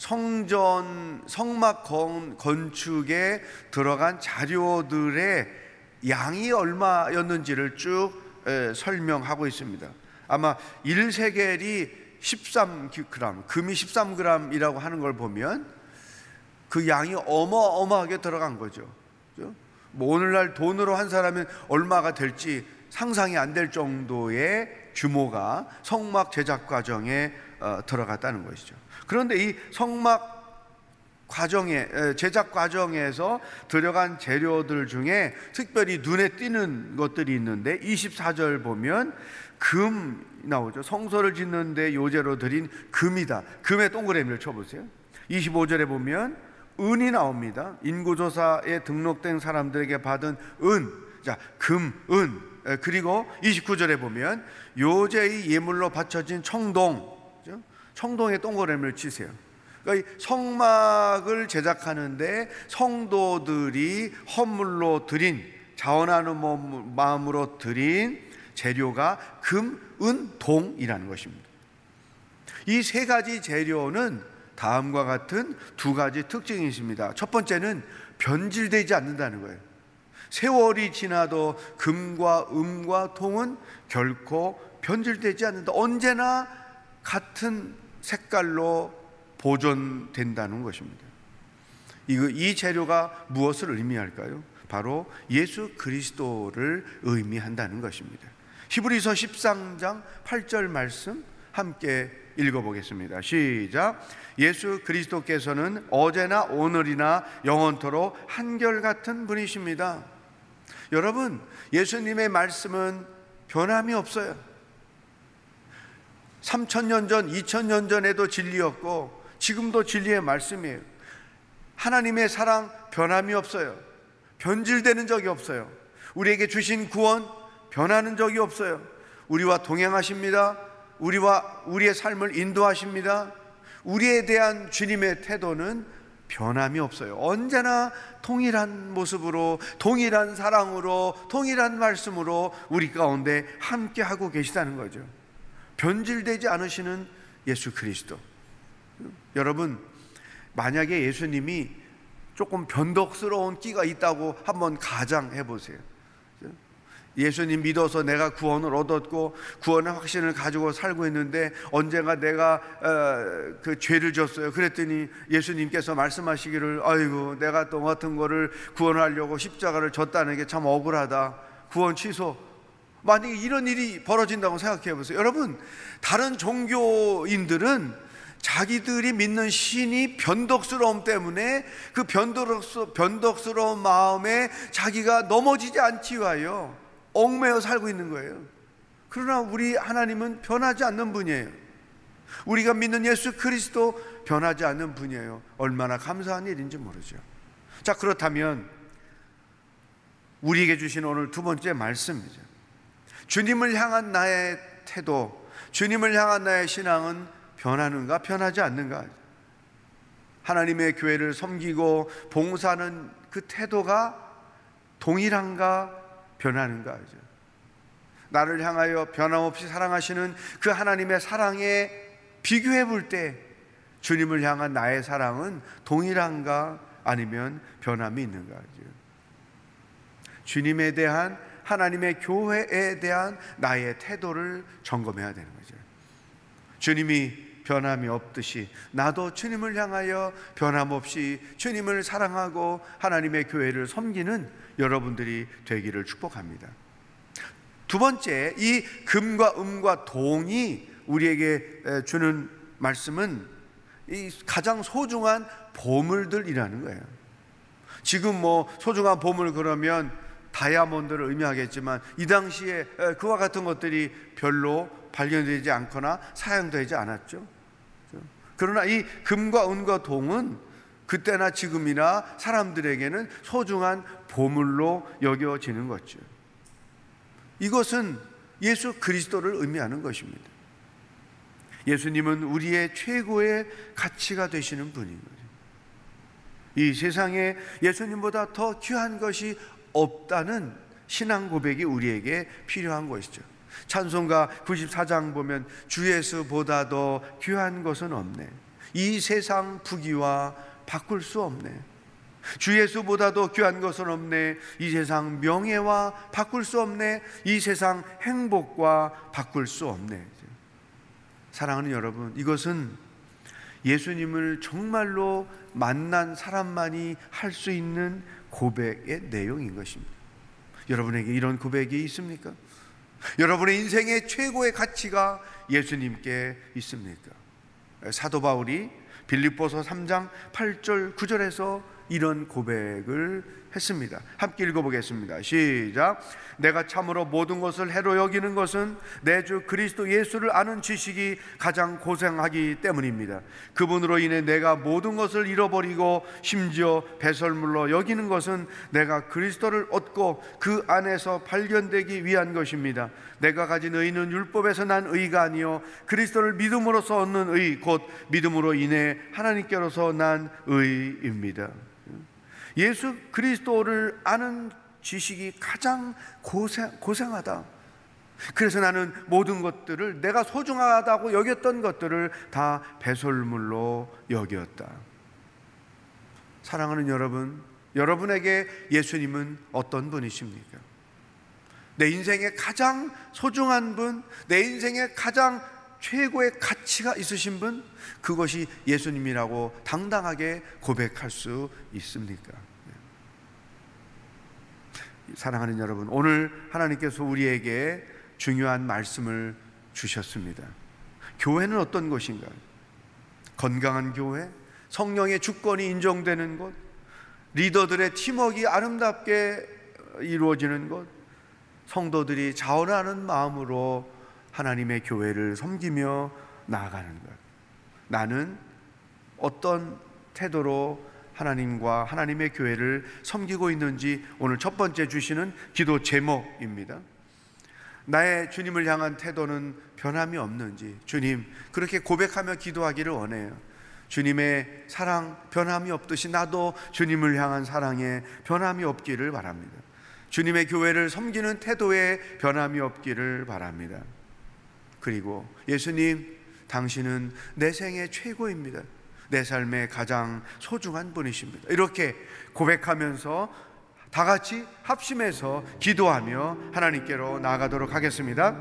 성전 0.00 1.22
성막 1.26 1.84
건축에 2.38 3.42
들어간 3.70 4.18
자료들의 4.18 5.46
양이 6.08 6.50
얼마였는지를 6.50 7.76
쭉 7.76 8.10
설명하고 8.74 9.46
있습니다. 9.46 9.86
아마 10.26 10.56
1세겔이 10.86 11.90
13g, 12.18 13.46
금이 13.46 13.74
13g이라고 13.74 14.78
하는 14.78 15.00
걸 15.00 15.12
보면 15.12 15.66
그 16.70 16.88
양이 16.88 17.14
어마어마하게 17.14 18.22
들어간 18.22 18.58
거죠. 18.58 18.90
뭐 19.92 20.16
오늘날 20.16 20.54
돈으로 20.54 20.94
한 20.94 21.10
사람은 21.10 21.44
얼마가 21.68 22.14
될지 22.14 22.66
상상이 22.88 23.36
안 23.36 23.52
될 23.52 23.70
정도의 23.70 24.68
규모가 24.94 25.68
성막 25.82 26.32
제작 26.32 26.66
과정에 26.66 27.32
어, 27.60 27.80
들어갔다는 27.84 28.46
것이죠. 28.46 28.74
그런데 29.10 29.44
이 29.44 29.56
성막 29.72 31.26
과정에 31.26 31.88
제작 32.14 32.52
과정에서 32.52 33.40
들어간 33.66 34.20
재료들 34.20 34.86
중에 34.86 35.34
특별히 35.52 35.98
눈에 35.98 36.28
띄는 36.28 36.94
것들이 36.94 37.34
있는데 37.34 37.80
24절 37.80 38.62
보면 38.62 39.12
금 39.58 40.24
나오죠. 40.44 40.84
성소를 40.84 41.34
짓는데 41.34 41.92
요제로 41.92 42.38
드린 42.38 42.68
금이다. 42.92 43.42
금의 43.62 43.90
동그라미를 43.90 44.38
쳐보세요. 44.38 44.84
25절에 45.28 45.88
보면 45.88 46.36
은이 46.78 47.10
나옵니다. 47.10 47.78
인구조사에 47.82 48.84
등록된 48.84 49.40
사람들에게 49.40 50.02
받은 50.02 50.36
은. 50.62 50.88
자, 51.24 51.36
금, 51.58 51.92
은. 52.12 52.78
그리고 52.80 53.26
29절에 53.42 53.98
보면 53.98 54.44
요제의 54.78 55.50
예물로 55.50 55.90
바쳐진 55.90 56.44
청동. 56.44 57.19
청동에 58.00 58.38
동그라미를 58.38 58.96
치세요. 58.96 59.28
그러니까 59.84 60.10
성막을 60.18 61.48
제작하는데 61.48 62.48
성도들이 62.68 64.10
헌물로 64.36 65.04
드린 65.04 65.44
자원하는 65.76 66.94
마음으로 66.96 67.58
드린 67.58 68.18
재료가 68.54 69.18
금, 69.42 69.78
은, 70.00 70.30
동이라는 70.38 71.08
것입니다. 71.08 71.46
이 72.66 72.82
세 72.82 73.04
가지 73.04 73.42
재료는 73.42 74.22
다음과 74.54 75.04
같은 75.04 75.54
두 75.76 75.92
가지 75.92 76.26
특징이 76.26 76.68
있습니다. 76.68 77.12
첫 77.14 77.30
번째는 77.30 77.82
변질되지 78.16 78.94
않는다는 78.94 79.42
거예요. 79.42 79.58
세월이 80.30 80.92
지나도 80.92 81.58
금과 81.76 82.46
음과 82.50 83.12
동은 83.12 83.58
결코 83.88 84.58
변질되지 84.80 85.44
않는다. 85.44 85.72
언제나 85.74 86.48
같은 87.02 87.79
색깔로 88.00 88.92
보존된다는 89.38 90.62
것입니다. 90.62 91.04
이 92.08 92.54
재료가 92.56 93.26
무엇을 93.28 93.70
의미할까요? 93.76 94.42
바로 94.68 95.10
예수 95.30 95.70
그리스도를 95.76 96.84
의미한다는 97.02 97.80
것입니다. 97.80 98.28
히브리서 98.68 99.12
13장 99.12 100.02
8절 100.24 100.68
말씀 100.68 101.24
함께 101.52 102.10
읽어보겠습니다. 102.36 103.20
시작. 103.20 104.06
예수 104.38 104.80
그리스도께서는 104.84 105.86
어제나 105.90 106.44
오늘이나 106.44 107.24
영원토록 107.44 108.16
한결같은 108.28 109.26
분이십니다. 109.26 110.04
여러분, 110.92 111.40
예수님의 111.72 112.28
말씀은 112.28 113.04
변함이 113.48 113.92
없어요. 113.94 114.36
3천년 116.42 117.08
전, 117.08 117.28
2천년 117.28 117.88
전에도 117.88 118.28
진리였고 118.28 119.22
지금도 119.38 119.84
진리의 119.84 120.20
말씀이에요. 120.20 120.80
하나님의 121.76 122.28
사랑 122.28 122.70
변함이 122.90 123.34
없어요. 123.34 123.76
변질되는 124.38 125.06
적이 125.06 125.28
없어요. 125.28 125.70
우리에게 126.14 126.46
주신 126.46 126.88
구원 126.88 127.26
변하는 127.70 128.16
적이 128.16 128.38
없어요. 128.38 128.82
우리와 129.28 129.58
동행하십니다. 129.58 130.58
우리와 130.98 131.62
우리의 131.66 131.94
삶을 131.94 132.36
인도하십니다. 132.36 133.32
우리에 133.84 134.26
대한 134.26 134.70
주님의 134.70 135.22
태도는 135.22 135.86
변함이 136.28 136.78
없어요. 136.78 137.16
언제나 137.18 137.92
동일한 138.22 138.92
모습으로, 138.92 139.58
동일한 139.78 140.36
사랑으로, 140.36 141.14
동일한 141.28 141.78
말씀으로 141.78 142.54
우리 142.68 142.92
가운데 142.92 143.46
함께 143.58 144.02
하고 144.02 144.30
계시다는 144.30 144.76
거죠. 144.76 145.00
변질되지 145.80 146.46
않으시는 146.46 147.08
예수 147.46 147.72
그리스도. 147.72 148.18
여러분, 149.34 149.78
만약에 150.52 151.02
예수님이 151.06 151.70
조금 152.34 152.66
변덕스러운 152.66 153.60
끼가 153.60 153.84
있다고 153.84 154.36
한번 154.44 154.76
가정해 154.76 155.42
보세요. 155.42 155.78
예수님 157.16 157.62
믿어서 157.62 158.02
내가 158.02 158.30
구원을 158.34 158.74
얻었고 158.74 159.34
구원의 159.62 159.94
확신을 159.94 160.32
가지고 160.34 160.70
살고 160.70 161.06
있는데 161.06 161.50
언젠가 161.72 162.14
내가 162.14 162.54
어, 162.54 163.58
그 163.62 163.78
죄를 163.78 164.12
졌어요. 164.12 164.52
그랬더니 164.52 165.08
예수님께서 165.30 165.94
말씀하시기를 165.94 166.82
아이고 166.84 167.38
내가 167.38 167.68
또 167.68 167.82
같은 167.82 168.16
거를 168.16 168.50
구원하려고 168.74 169.38
십자가를 169.38 169.92
졌다는 169.92 170.36
게 170.36 170.44
참 170.46 170.66
억울하다. 170.66 171.36
구원 171.70 171.96
취소. 171.96 172.49
만약에 173.02 173.34
이런 173.36 173.66
일이 173.66 174.04
벌어진다고 174.04 174.58
생각해 174.58 174.94
보세요. 174.94 175.18
여러분 175.18 175.58
다른 176.00 176.38
종교인들은 176.38 178.10
자기들이 178.40 179.12
믿는 179.12 179.50
신이 179.50 180.16
변덕스러움 180.16 181.04
때문에 181.04 181.66
그 181.92 182.04
변덕스러운 182.04 183.80
마음에 183.80 184.50
자기가 184.70 185.22
넘어지지 185.22 185.78
않기 185.78 186.18
위하여 186.18 186.76
얽매여 187.12 187.60
살고 187.60 187.88
있는 187.88 188.10
거예요. 188.10 188.40
그러나 189.08 189.40
우리 189.40 189.76
하나님은 189.76 190.40
변하지 190.42 190.84
않는 190.84 191.12
분이에요. 191.12 191.48
우리가 192.46 192.74
믿는 192.74 193.04
예수 193.06 193.36
그리스도 193.36 194.00
변하지 194.24 194.64
않는 194.64 194.94
분이에요. 194.94 195.42
얼마나 195.58 195.98
감사한 195.98 196.46
일인지 196.46 196.78
모르죠. 196.78 197.16
자, 197.82 197.94
그렇다면 197.94 198.68
우리에게 200.40 200.78
주신 200.78 201.04
오늘 201.04 201.30
두 201.30 201.42
번째 201.42 201.72
말씀이죠. 201.72 202.49
주님을 203.30 203.74
향한 203.76 204.10
나의 204.10 204.58
태도, 204.84 205.48
주님을 205.70 206.14
향한 206.14 206.42
나의 206.42 206.66
신앙은 206.66 207.28
변하는가, 207.56 208.18
변하지 208.18 208.60
않는가? 208.60 209.04
하나님의 210.42 210.96
교회를 210.96 211.32
섬기고 211.32 212.10
봉사하는 212.30 213.08
그 213.30 213.42
태도가 213.42 214.16
동일한가, 214.98 215.96
변하는가. 216.38 216.98
나를 218.30 218.64
향하여 218.64 219.06
변함없이 219.12 219.68
사랑하시는 219.68 220.34
그 220.60 220.70
하나님의 220.70 221.20
사랑에 221.20 221.88
비교해 222.42 222.84
볼 222.84 223.08
때 223.08 223.36
주님을 224.00 224.42
향한 224.42 224.72
나의 224.72 225.04
사랑은 225.04 225.62
동일한가 225.84 226.80
아니면 227.04 227.60
변함이 227.80 228.22
있는가. 228.22 228.56
주님에 230.44 230.92
대한 230.92 231.38
하나님의 231.70 232.18
교회에 232.18 232.98
대한 232.98 233.38
나의 233.56 233.96
태도를 234.00 234.64
점검해야 234.82 235.32
되는 235.32 235.48
거죠. 235.54 235.76
주님이 236.80 237.50
변함이 237.64 238.08
없듯이 238.08 238.68
나도 238.90 239.34
주님을 239.34 239.76
향하여 239.76 240.32
변함없이 240.56 241.40
주님을 241.56 242.02
사랑하고 242.02 242.80
하나님의 242.98 243.44
교회를 243.44 243.86
섬기는 243.86 244.50
여러분들이 244.80 245.46
되기를 245.64 246.04
축복합니다. 246.04 246.68
두 247.86 248.00
번째, 248.00 248.54
이 248.58 248.82
금과 249.04 249.54
음과 249.56 250.04
동이 250.06 250.90
우리에게 251.06 252.02
주는 252.06 252.50
말씀은 252.78 253.46
이 254.08 254.30
가장 254.46 254.82
소중한 254.82 255.46
보물들이라는 255.74 256.82
거예요. 256.82 257.00
지금 258.02 258.40
뭐 258.40 258.68
소중한 258.80 259.20
보물 259.20 259.52
그러면 259.52 260.10
다이아몬드를 260.52 261.26
의미하겠지만 261.26 262.00
이 262.16 262.26
당시에 262.26 262.84
그와 263.18 263.36
같은 263.36 263.64
것들이 263.64 264.12
별로 264.36 264.88
발견되지 265.12 265.70
않거나 265.70 266.20
사용되지 266.34 266.94
않았죠. 266.94 267.46
그러나 268.56 268.84
이 268.84 269.04
금과 269.24 269.70
은과 269.70 270.02
동은 270.02 270.58
그때나 271.06 271.50
지금이나 271.50 272.24
사람들에게는 272.38 273.28
소중한 273.42 274.04
보물로 274.28 275.08
여겨지는 275.22 275.88
거죠. 275.88 276.18
이것은 277.58 278.18
예수 278.62 278.94
그리스도를 279.00 279.56
의미하는 279.56 280.02
것입니다. 280.02 280.48
예수님은 281.86 282.42
우리의 282.42 282.94
최고의 282.94 283.66
가치가 283.94 284.48
되시는 284.48 284.92
분인 284.92 285.18
거죠. 285.18 285.40
이 286.76 286.94
세상에 286.94 287.56
예수님보다 287.82 288.52
더 288.52 288.78
귀한 288.78 289.18
것이 289.18 289.58
없다는 289.92 290.74
신앙 291.06 291.48
고백이 291.48 291.84
우리에게 291.84 292.48
필요한 292.66 293.08
것이죠. 293.08 293.42
찬송가 293.86 294.48
94장 294.64 295.34
보면 295.34 295.66
주 295.88 296.10
예수보다도 296.10 297.22
귀한 297.42 297.82
것은 297.82 298.12
없네. 298.12 298.48
이 298.94 299.20
세상 299.20 299.80
부귀와 299.82 300.54
바꿀 300.86 301.22
수 301.22 301.42
없네. 301.42 301.72
주 302.58 302.78
예수보다도 302.78 303.52
귀한 303.52 303.80
것은 303.80 304.08
없네. 304.08 304.56
이 304.78 304.90
세상 304.90 305.40
명예와 305.40 306.30
바꿀 306.32 306.64
수 306.64 306.80
없네. 306.80 307.22
이 307.44 307.60
세상 307.60 308.02
행복과 308.22 309.30
바꿀 309.32 309.66
수 309.66 309.88
없네. 309.88 310.24
사랑하는 311.52 311.90
여러분, 311.90 312.32
이것은 312.36 313.09
예수님을 313.84 314.60
정말로 314.60 315.46
만난 315.72 316.34
사람만이 316.34 317.16
할 317.30 317.52
수 317.52 317.70
있는 317.70 318.22
고백의 318.50 319.22
내용인 319.30 319.74
것입니다. 319.74 320.12
여러분에게 320.88 321.32
이런 321.32 321.58
고백이 321.58 322.02
있습니까? 322.04 322.52
여러분의 323.38 323.78
인생의 323.78 324.26
최고의 324.26 324.72
가치가 324.72 325.40
예수님께 325.68 326.56
있습니까? 326.76 327.30
사도 328.10 328.40
바울이 328.40 328.90
빌립보서 329.26 329.82
3장 329.82 330.28
8절 330.52 331.14
9절에서 331.16 331.82
이런 332.08 332.48
고백을 332.48 333.59
했습니다. 333.74 334.20
함께 334.36 334.64
읽어보겠습니다. 334.64 335.42
시작. 335.42 336.20
내가 336.56 336.86
참으로 336.86 337.24
모든 337.24 337.60
것을 337.60 337.90
해로 337.92 338.16
여기는 338.16 338.54
것은 338.54 338.96
내 339.22 339.44
주 339.44 339.62
그리스도 339.66 340.10
예수를 340.12 340.54
아는 340.54 340.82
지식이 340.82 341.38
가장 341.58 341.98
고생하기 341.98 342.76
때문입니다. 342.82 343.40
그분으로 343.74 344.18
인해 344.18 344.42
내가 344.42 344.76
모든 344.76 345.16
것을 345.16 345.46
잃어버리고 345.46 346.24
심지어 346.42 347.02
배설물로 347.18 347.90
여기는 347.90 348.28
것은 348.28 348.66
내가 348.90 349.28
그리스도를 349.28 349.86
얻고 349.90 350.42
그 350.60 350.84
안에서 350.86 351.42
발견되기 351.44 352.24
위한 352.24 352.52
것입니다. 352.52 353.10
내가 353.38 353.66
가진 353.66 353.94
의는 353.94 354.30
율법에서 354.30 354.84
난 354.84 355.06
의가 355.06 355.42
아니요 355.42 355.80
그리스도를 356.06 356.54
믿음으로써 356.54 357.18
얻는 357.22 357.56
의 357.56 357.80
곧 357.80 358.02
믿음으로 358.28 358.74
인해 358.74 359.16
하나님께로서 359.32 360.12
난 360.12 360.50
의입니다. 360.66 361.70
예수 362.76 363.16
그리스도를 363.32 364.20
아는 364.24 364.70
지식이 365.02 365.54
가장 365.58 366.14
고생, 366.42 366.90
고생하다. 367.00 367.64
그래서 368.54 368.80
나는 368.80 369.12
모든 369.26 369.60
것들을 369.60 370.20
내가 370.20 370.42
소중하다고 370.42 371.32
여겼던 371.32 371.82
것들을 371.82 372.30
다 372.50 372.82
배설물로 373.00 374.10
여겼다. 374.30 374.90
사랑하는 376.62 377.08
여러분, 377.08 377.62
여러분에게 377.96 378.68
예수님은 378.90 379.58
어떤 379.72 380.10
분이십니까? 380.10 380.78
내 381.96 382.08
인생의 382.08 382.54
가장 382.56 383.10
소중한 383.32 383.94
분, 383.94 384.22
내 384.48 384.60
인생의 384.60 385.14
가장 385.14 385.62
최고의 386.00 386.52
가치가 386.58 387.14
있으신 387.14 387.60
분, 387.60 387.84
그것이 388.20 388.66
예수님이라고 388.86 389.78
당당하게 389.84 390.62
고백할 390.80 391.30
수 391.30 391.70
있습니까? 391.92 392.52
사랑하는 395.34 395.78
여러분, 395.78 396.08
오늘 396.08 396.50
하나님께서 396.70 397.22
우리에게 397.22 398.04
중요한 398.36 398.86
말씀을 398.86 399.54
주셨습니다. 399.92 400.64
교회는 401.38 401.78
어떤 401.78 402.10
것인가? 402.10 402.48
건강한 403.56 404.12
교회, 404.12 404.50
성령의 404.88 405.40
주권이 405.40 405.86
인정되는 405.86 406.58
곳, 406.58 406.74
리더들의 407.54 408.14
팀워크가 408.14 408.74
아름답게 408.74 409.68
이루어지는 410.22 410.88
곳, 410.88 411.06
성도들이 411.86 412.54
자원하는 412.54 413.24
마음으로 413.26 414.10
하나님의 414.52 415.00
교회를 415.04 415.56
섬기며 415.56 416.30
나아가는 416.66 417.08
것. 417.22 417.30
나는 418.08 418.56
어떤 419.38 419.98
태도로 420.34 421.10
하나님과 421.34 422.04
하나님의 422.04 422.52
교회를 422.52 423.04
섬기고 423.22 423.70
있는지 423.70 424.24
오늘 424.38 424.58
첫 424.58 424.76
번째 424.76 425.08
주시는 425.08 425.52
기도 425.72 426.02
제목입니다. 426.02 426.98
나의 428.04 428.50
주님을 428.50 428.86
향한 428.86 429.16
태도는 429.16 429.74
변함이 429.96 430.36
없는지 430.36 430.98
주님 431.06 431.46
그렇게 431.72 432.00
고백하며 432.00 432.56
기도하기를 432.56 433.12
원해요. 433.12 433.56
주님의 434.08 434.84
사랑 434.88 435.40
변함이 435.50 435.90
없듯이 435.92 436.28
나도 436.28 436.74
주님을 436.90 437.36
향한 437.36 437.64
사랑에 437.64 438.22
변함이 438.44 438.82
없기를 438.84 439.30
바랍니다. 439.30 439.72
주님의 440.30 440.66
교회를 440.66 441.10
섬기는 441.10 441.60
태도에 441.60 442.18
변함이 442.38 442.80
없기를 442.80 443.46
바랍니다. 443.46 444.00
그리고 445.00 445.46
예수님 445.68 446.38
당신은 446.68 447.32
내 447.54 447.72
생의 447.72 448.10
최고입니다. 448.10 448.82
내 449.28 449.44
삶의 449.44 449.88
가장 449.88 450.42
소중한 450.58 451.14
분이십니다. 451.14 451.68
이렇게 451.70 452.14
고백하면서 452.52 453.70
다 454.10 454.24
같이 454.24 454.66
합심해서 454.82 455.64
기도하며 455.78 456.56
하나님께로 456.72 457.38
나아가도록 457.38 457.94
하겠습니다. 457.94 458.56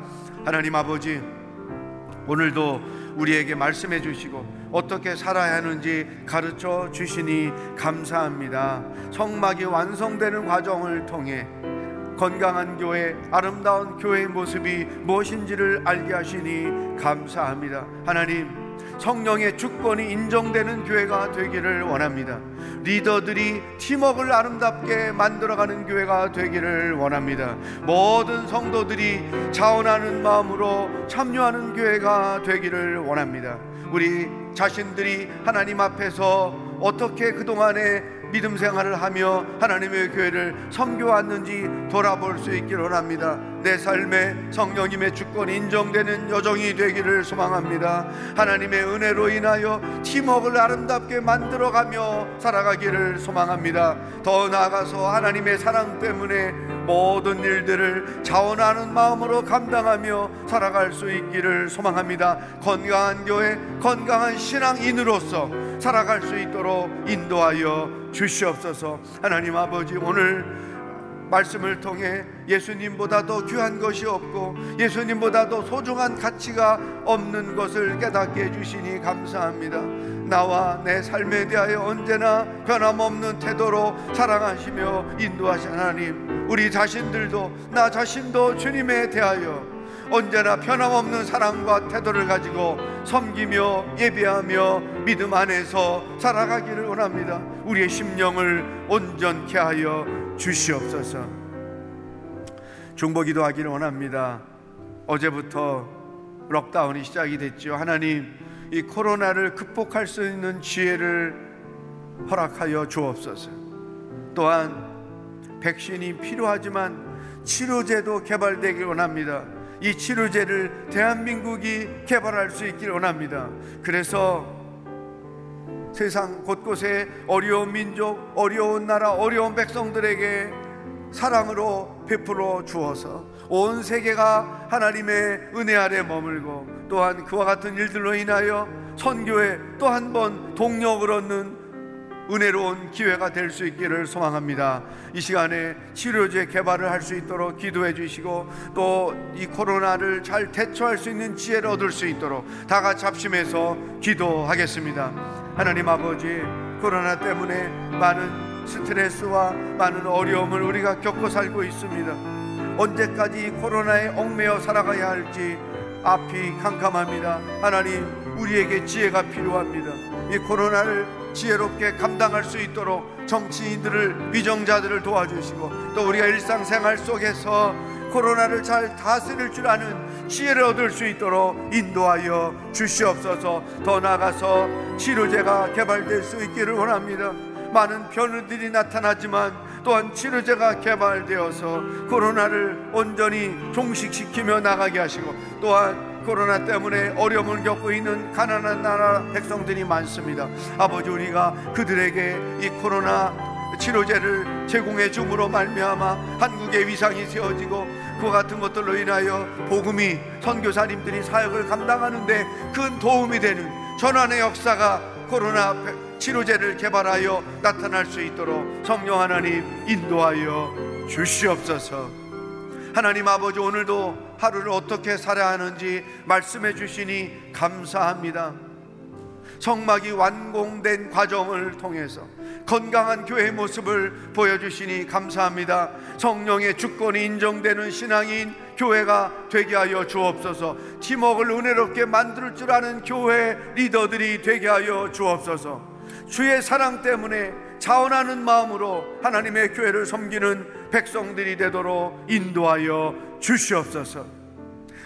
하나님 0.45 0.75
아버지, 0.75 1.19
오늘도 2.27 3.15
우리에게 3.15 3.55
말씀해 3.55 4.01
주시고 4.01 4.69
어떻게 4.71 5.15
살아야 5.15 5.55
하는지 5.55 6.07
가르쳐 6.27 6.91
주시니 6.91 7.51
감사합니다. 7.75 8.85
성막이 9.11 9.63
완성되는 9.63 10.45
과정을 10.45 11.07
통해 11.07 11.47
건강한 12.19 12.77
교회, 12.77 13.15
아름다운 13.31 13.97
교회의 13.97 14.27
모습이 14.27 14.83
무엇인지를 15.03 15.83
알게 15.85 16.13
하시니 16.13 16.97
감사합니다. 17.01 17.87
하나님, 18.05 18.49
성령의 18.97 19.57
주권이 19.57 20.11
인정되는 20.11 20.83
교회가 20.83 21.31
되기를 21.31 21.83
원합니다. 21.83 22.41
리더들이 22.83 23.61
팀워크를 23.77 24.33
아름답게 24.33 25.13
만들어가는 25.13 25.85
교회가 25.85 26.33
되기를 26.33 26.95
원합니다. 26.95 27.55
모든 27.83 28.45
성도들이 28.47 29.53
자원하는 29.53 30.21
마음으로 30.21 31.07
참여하는 31.07 31.73
교회가 31.73 32.43
되기를 32.43 32.97
원합니다. 32.97 33.57
우리 33.93 34.29
자신들이 34.53 35.29
하나님 35.45 35.79
앞에서 35.79 36.53
어떻게 36.81 37.31
그동안에 37.31 38.18
믿음 38.31 38.57
생활을 38.57 39.01
하며 39.01 39.45
하나님의 39.59 40.11
교회를 40.11 40.55
섬겨왔는지 40.69 41.89
돌아볼 41.91 42.37
수 42.37 42.55
있기를 42.55 42.83
원합니다. 42.83 43.37
내 43.61 43.77
삶에 43.77 44.35
성령님의 44.51 45.13
주권이 45.13 45.55
인정되는 45.55 46.29
여정이 46.29 46.75
되기를 46.75 47.23
소망합니다. 47.23 48.07
하나님의 48.35 48.83
은혜로 48.83 49.29
인하여 49.29 49.81
팀워크를 50.03 50.59
아름답게 50.59 51.19
만들어가며 51.19 52.39
살아가기를 52.39 53.19
소망합니다. 53.19 53.97
더 54.23 54.47
나아가서 54.47 55.09
하나님의 55.09 55.57
사랑 55.57 55.99
때문에 55.99 56.51
모든 56.85 57.39
일들을 57.39 58.23
자원하는 58.23 58.93
마음으로 58.93 59.43
감당하며 59.43 60.29
살아갈 60.47 60.93
수 60.93 61.11
있기를 61.11 61.69
소망합니다. 61.69 62.37
건강한 62.61 63.25
교회, 63.25 63.59
건강한 63.81 64.37
신앙인으로서 64.37 65.51
살아갈 65.79 66.21
수 66.21 66.37
있도록 66.39 66.89
인도하여 67.07 67.98
주시옵소서. 68.11 68.99
하나님 69.21 69.55
아버지 69.55 69.95
오늘 69.97 70.45
말씀을 71.29 71.79
통해 71.79 72.23
예수님보다 72.47 73.25
도 73.25 73.45
귀한 73.45 73.79
것이 73.79 74.05
없고 74.05 74.55
예수님보다 74.79 75.47
도 75.47 75.63
소중한 75.63 76.17
가치가 76.17 76.79
없는 77.05 77.55
것을 77.55 77.99
깨닫게 77.99 78.45
해주시니 78.45 79.01
감사합니다. 79.01 79.81
나와 80.29 80.81
내 80.83 81.01
삶에 81.01 81.47
대하여 81.47 81.81
언제나 81.81 82.45
변함없는 82.65 83.39
태도로 83.39 83.95
사랑하시며 84.13 85.17
인도하신 85.19 85.71
하나님, 85.71 86.47
우리 86.49 86.69
자신들도 86.69 87.51
나 87.71 87.89
자신도 87.89 88.57
주님에 88.57 89.09
대하여 89.09 89.79
언제나 90.11 90.55
변함없는 90.55 91.25
사랑과 91.25 91.87
태도를 91.87 92.25
가지고 92.27 92.77
섬기며 93.05 93.97
예배하며 93.99 94.79
믿음 95.05 95.33
안에서 95.33 96.03
살아가기를 96.19 96.85
원합니다. 96.85 97.39
우리의 97.69 97.87
심령을 97.87 98.87
온전케 98.89 99.55
하여 99.59 100.03
주시옵소서. 100.37 101.23
중보 102.95 103.21
기도 103.21 103.43
하기를 103.43 103.69
원합니다. 103.69 104.41
어제부터 105.05 105.87
록다운이 106.49 107.03
시작이 107.03 107.37
됐죠. 107.37 107.75
하나님, 107.75 108.33
이 108.71 108.81
코로나를 108.81 109.53
극복할 109.53 110.07
수 110.07 110.27
있는 110.27 110.59
지혜를 110.63 111.35
허락하여 112.31 112.87
주옵소서. 112.87 113.51
또한 114.33 115.59
백신이 115.61 116.17
필요하지만 116.17 117.43
치료제도 117.43 118.23
개발되길 118.23 118.83
원합니다. 118.85 119.43
이 119.79 119.95
치료제를 119.95 120.87
대한민국이 120.89 121.87
개발할 122.07 122.49
수 122.49 122.65
있길 122.65 122.89
원합니다. 122.89 123.47
그래서 123.83 124.58
세상 125.93 126.43
곳곳에 126.43 127.07
어려운 127.27 127.71
민족, 127.71 128.31
어려운 128.35 128.85
나라, 128.85 129.11
어려운 129.11 129.55
백성들에게 129.55 130.49
사랑으로 131.11 132.05
베풀어 132.07 132.63
주어서 132.65 133.25
온 133.49 133.81
세계가 133.81 134.67
하나님의 134.69 135.49
은혜 135.55 135.75
아래 135.75 136.03
머물고 136.03 136.67
또한 136.87 137.25
그와 137.25 137.45
같은 137.45 137.75
일들로 137.75 138.13
인하여 138.15 138.67
선교에 138.95 139.57
또 139.79 139.87
한 139.87 140.13
번 140.13 140.53
동력을 140.55 141.09
얻는 141.11 141.57
은혜로운 142.31 142.91
기회가 142.91 143.31
될 143.31 143.49
수 143.49 143.65
있기를 143.65 144.05
소망합니다. 144.07 144.83
이 145.13 145.19
시간에 145.21 145.75
치료제 145.93 146.45
개발을 146.45 146.89
할 146.91 147.01
수 147.01 147.15
있도록 147.15 147.57
기도해 147.57 147.93
주시고 147.93 148.47
또 148.75 149.13
이 149.35 149.45
코로나를 149.45 150.21
잘 150.23 150.51
대처할 150.51 150.97
수 150.97 151.09
있는 151.09 151.35
지혜를 151.35 151.69
얻을 151.69 151.91
수 151.91 152.05
있도록 152.07 152.45
다 152.67 152.81
같이 152.81 153.05
합심해서 153.05 153.77
기도하겠습니다. 154.01 155.53
하나님 155.55 155.87
아버지, 155.89 156.41
코로나 156.81 157.17
때문에 157.17 157.67
많은 157.97 158.67
스트레스와 158.67 159.51
많은 159.51 160.05
어려움을 160.05 160.61
우리가 160.61 160.99
겪고 160.99 161.29
살고 161.29 161.63
있습니다. 161.63 162.11
언제까지 162.77 163.49
코로나에 163.61 164.09
얽매여 164.09 164.59
살아가야 164.59 165.09
할지 165.09 165.57
앞이 166.03 166.57
캄캄합니다. 166.61 167.39
하나님, 167.61 168.05
우리에게 168.37 168.85
지혜가 168.85 169.23
필요합니다. 169.23 170.08
이 170.29 170.37
코로나를 170.37 171.05
지혜롭게 171.33 171.93
감당할 171.93 172.43
수 172.43 172.59
있도록 172.59 173.03
정치인들을 173.27 174.33
위정자들을 174.33 175.01
도와주시고 175.03 175.71
또 175.95 176.07
우리가 176.07 176.25
일상생활 176.25 176.97
속에서 176.97 177.73
코로나를 178.11 178.63
잘 178.63 178.95
다스릴 178.95 179.51
줄 179.51 179.67
아는 179.67 180.27
지혜를 180.27 180.63
얻을 180.63 180.89
수 180.91 181.05
있도록 181.05 181.55
인도하여 181.73 182.53
주시옵소서. 182.73 183.63
더 183.83 183.99
나아가서 183.99 184.97
치료제가 184.97 185.73
개발될 185.73 186.23
수 186.23 186.43
있기를 186.43 186.73
원합니다. 186.73 187.31
많은 187.71 188.09
변화들이 188.09 188.69
나타나지만 188.71 189.53
또한 189.83 190.13
치료제가 190.13 190.81
개발되어서 190.81 191.81
코로나를 192.09 192.89
온전히 192.93 193.55
종식시키며 193.73 194.59
나가게 194.59 194.99
하시고 194.99 195.33
또한 195.61 196.18
코로나 196.29 196.63
때문에 196.63 197.15
어려움을 197.17 197.63
겪고 197.63 197.91
있는 197.91 198.31
가난한 198.33 198.83
나라 198.83 199.23
백성들이 199.33 199.83
많습니다. 199.83 200.47
아버지 200.77 201.09
우리가 201.09 201.73
그들에게 201.73 202.37
이 202.61 202.69
코로나 202.83 203.33
치료제를 203.79 204.67
제공해 204.67 205.09
줌으로 205.09 205.49
말미암아 205.49 206.37
한국의 206.39 206.87
위상이 206.87 207.25
세워지고 207.25 207.87
그 208.21 208.29
같은 208.29 208.59
것들로 208.59 208.95
인하여 208.95 209.47
복음이 209.69 210.19
선교사님들이 210.43 211.23
사역을 211.23 211.65
감당하는데 211.65 212.45
큰 212.75 212.99
도움이 212.99 213.39
되는 213.39 213.67
전환의 213.97 214.39
역사가 214.39 215.01
코로나 215.29 215.75
치료제를 216.19 216.77
개발하여 216.77 217.43
나타날 217.63 218.05
수 218.05 218.21
있도록 218.21 218.85
성령 218.85 219.19
하나님 219.19 219.63
인도하여 219.87 221.07
주시옵소서. 221.09 222.18
하나님 222.93 223.27
아버지 223.27 223.59
오늘도 223.59 224.35
하루를 224.39 224.71
어떻게 224.71 225.15
살아야 225.15 225.49
하는지 225.49 226.03
말씀해 226.25 226.73
주시니 226.73 227.51
감사합니다. 227.53 228.53
성막이 229.59 230.11
완공된 230.11 231.09
과정을 231.09 231.77
통해서 231.77 232.25
건강한 232.65 233.25
교회 233.25 233.51
모습을 233.51 234.31
보여주시니 234.33 235.05
감사합니다. 235.07 235.91
성령의 236.17 236.77
주권이 236.77 237.25
인정되는 237.25 237.91
신앙인 237.91 238.53
교회가 238.77 239.47
되게 239.49 239.75
하여 239.75 240.07
주옵소서. 240.07 240.77
팀워크를 241.01 241.51
은혜롭게 241.51 242.05
만들 242.05 242.55
줄 242.55 242.71
아는 242.71 243.03
교회 243.03 243.57
리더들이 243.75 244.41
되게 244.41 244.67
하여 244.67 245.11
주옵소서. 245.11 245.81
주의 246.29 246.61
사랑 246.61 247.01
때문에 247.01 247.68
자원하는 247.79 248.43
마음으로 248.43 249.19
하나님의 249.23 249.73
교회를 249.73 250.05
섬기는 250.05 250.89
백성들이 250.91 251.57
되도록 251.57 252.25
인도하여 252.29 253.15
주시옵소서. 253.39 254.39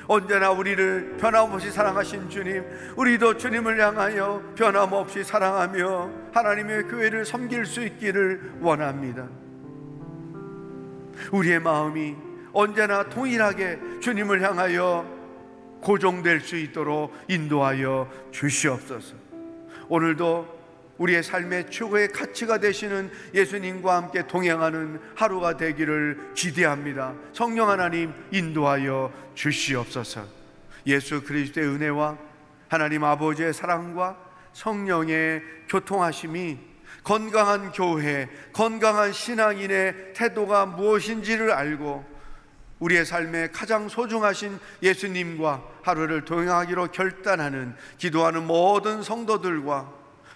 언제나 0.08 0.52
우리를 0.52 1.18
변함없이 1.18 1.72
사랑하신 1.72 2.30
주님, 2.30 2.66
우리도 2.98 3.38
주님을 3.38 3.80
향하여 3.80 4.42
변함없이 4.56 5.24
사랑하며 5.24 6.10
하나님의 6.34 6.84
교회를 6.84 7.26
섬길 7.26 7.66
수 7.66 7.82
있기를 7.84 8.56
원합니다. 8.60 9.28
우리의 11.32 11.60
마음이 11.60 12.16
언제나 12.52 13.04
동일하게 13.04 13.80
주님을 14.02 14.42
향하여 14.42 15.06
고정될 15.82 16.42
수 16.42 16.58
있도록 16.58 17.14
인도하여 17.28 18.10
주시옵소서. 18.32 19.16
오늘도 19.90 20.53
우리의 20.98 21.24
삶의 21.24 21.72
최고의 21.72 22.10
가치가 22.10 22.60
되시는 22.60 23.12
예수님과 23.34 23.96
함께 23.96 24.28
동행하는 24.28 25.00
하루가 25.16 25.58
되기를 25.58 26.34
기대합니다. 26.36 27.14
성령 27.34 27.70
하나님 27.70 28.14
인도하여 28.32 29.12
주시옵소서. 29.34 30.26
예수 30.86 31.24
그리스도의 31.24 31.68
은혜와 31.68 32.18
하나님 32.68 33.04
아버지의 33.04 33.54
사랑과 33.54 34.18
성령의 34.54 35.42
교통하심이 35.70 36.60
건강한 37.04 37.72
교회, 37.72 38.30
건강한 38.54 39.12
신앙인의 39.12 40.14
태도가 40.14 40.68
무엇인지를 40.68 41.52
알고 41.52 42.14
우리의 42.80 43.06
삶에 43.06 43.50
가장 43.50 43.88
소중하신 43.88 44.60
예수님과 44.82 45.64
하루를 45.84 46.26
동행하기로 46.26 46.88
결단하는 46.92 47.76
기도하는 47.98 48.46
모든 48.46 49.02
성도들과 49.02 50.03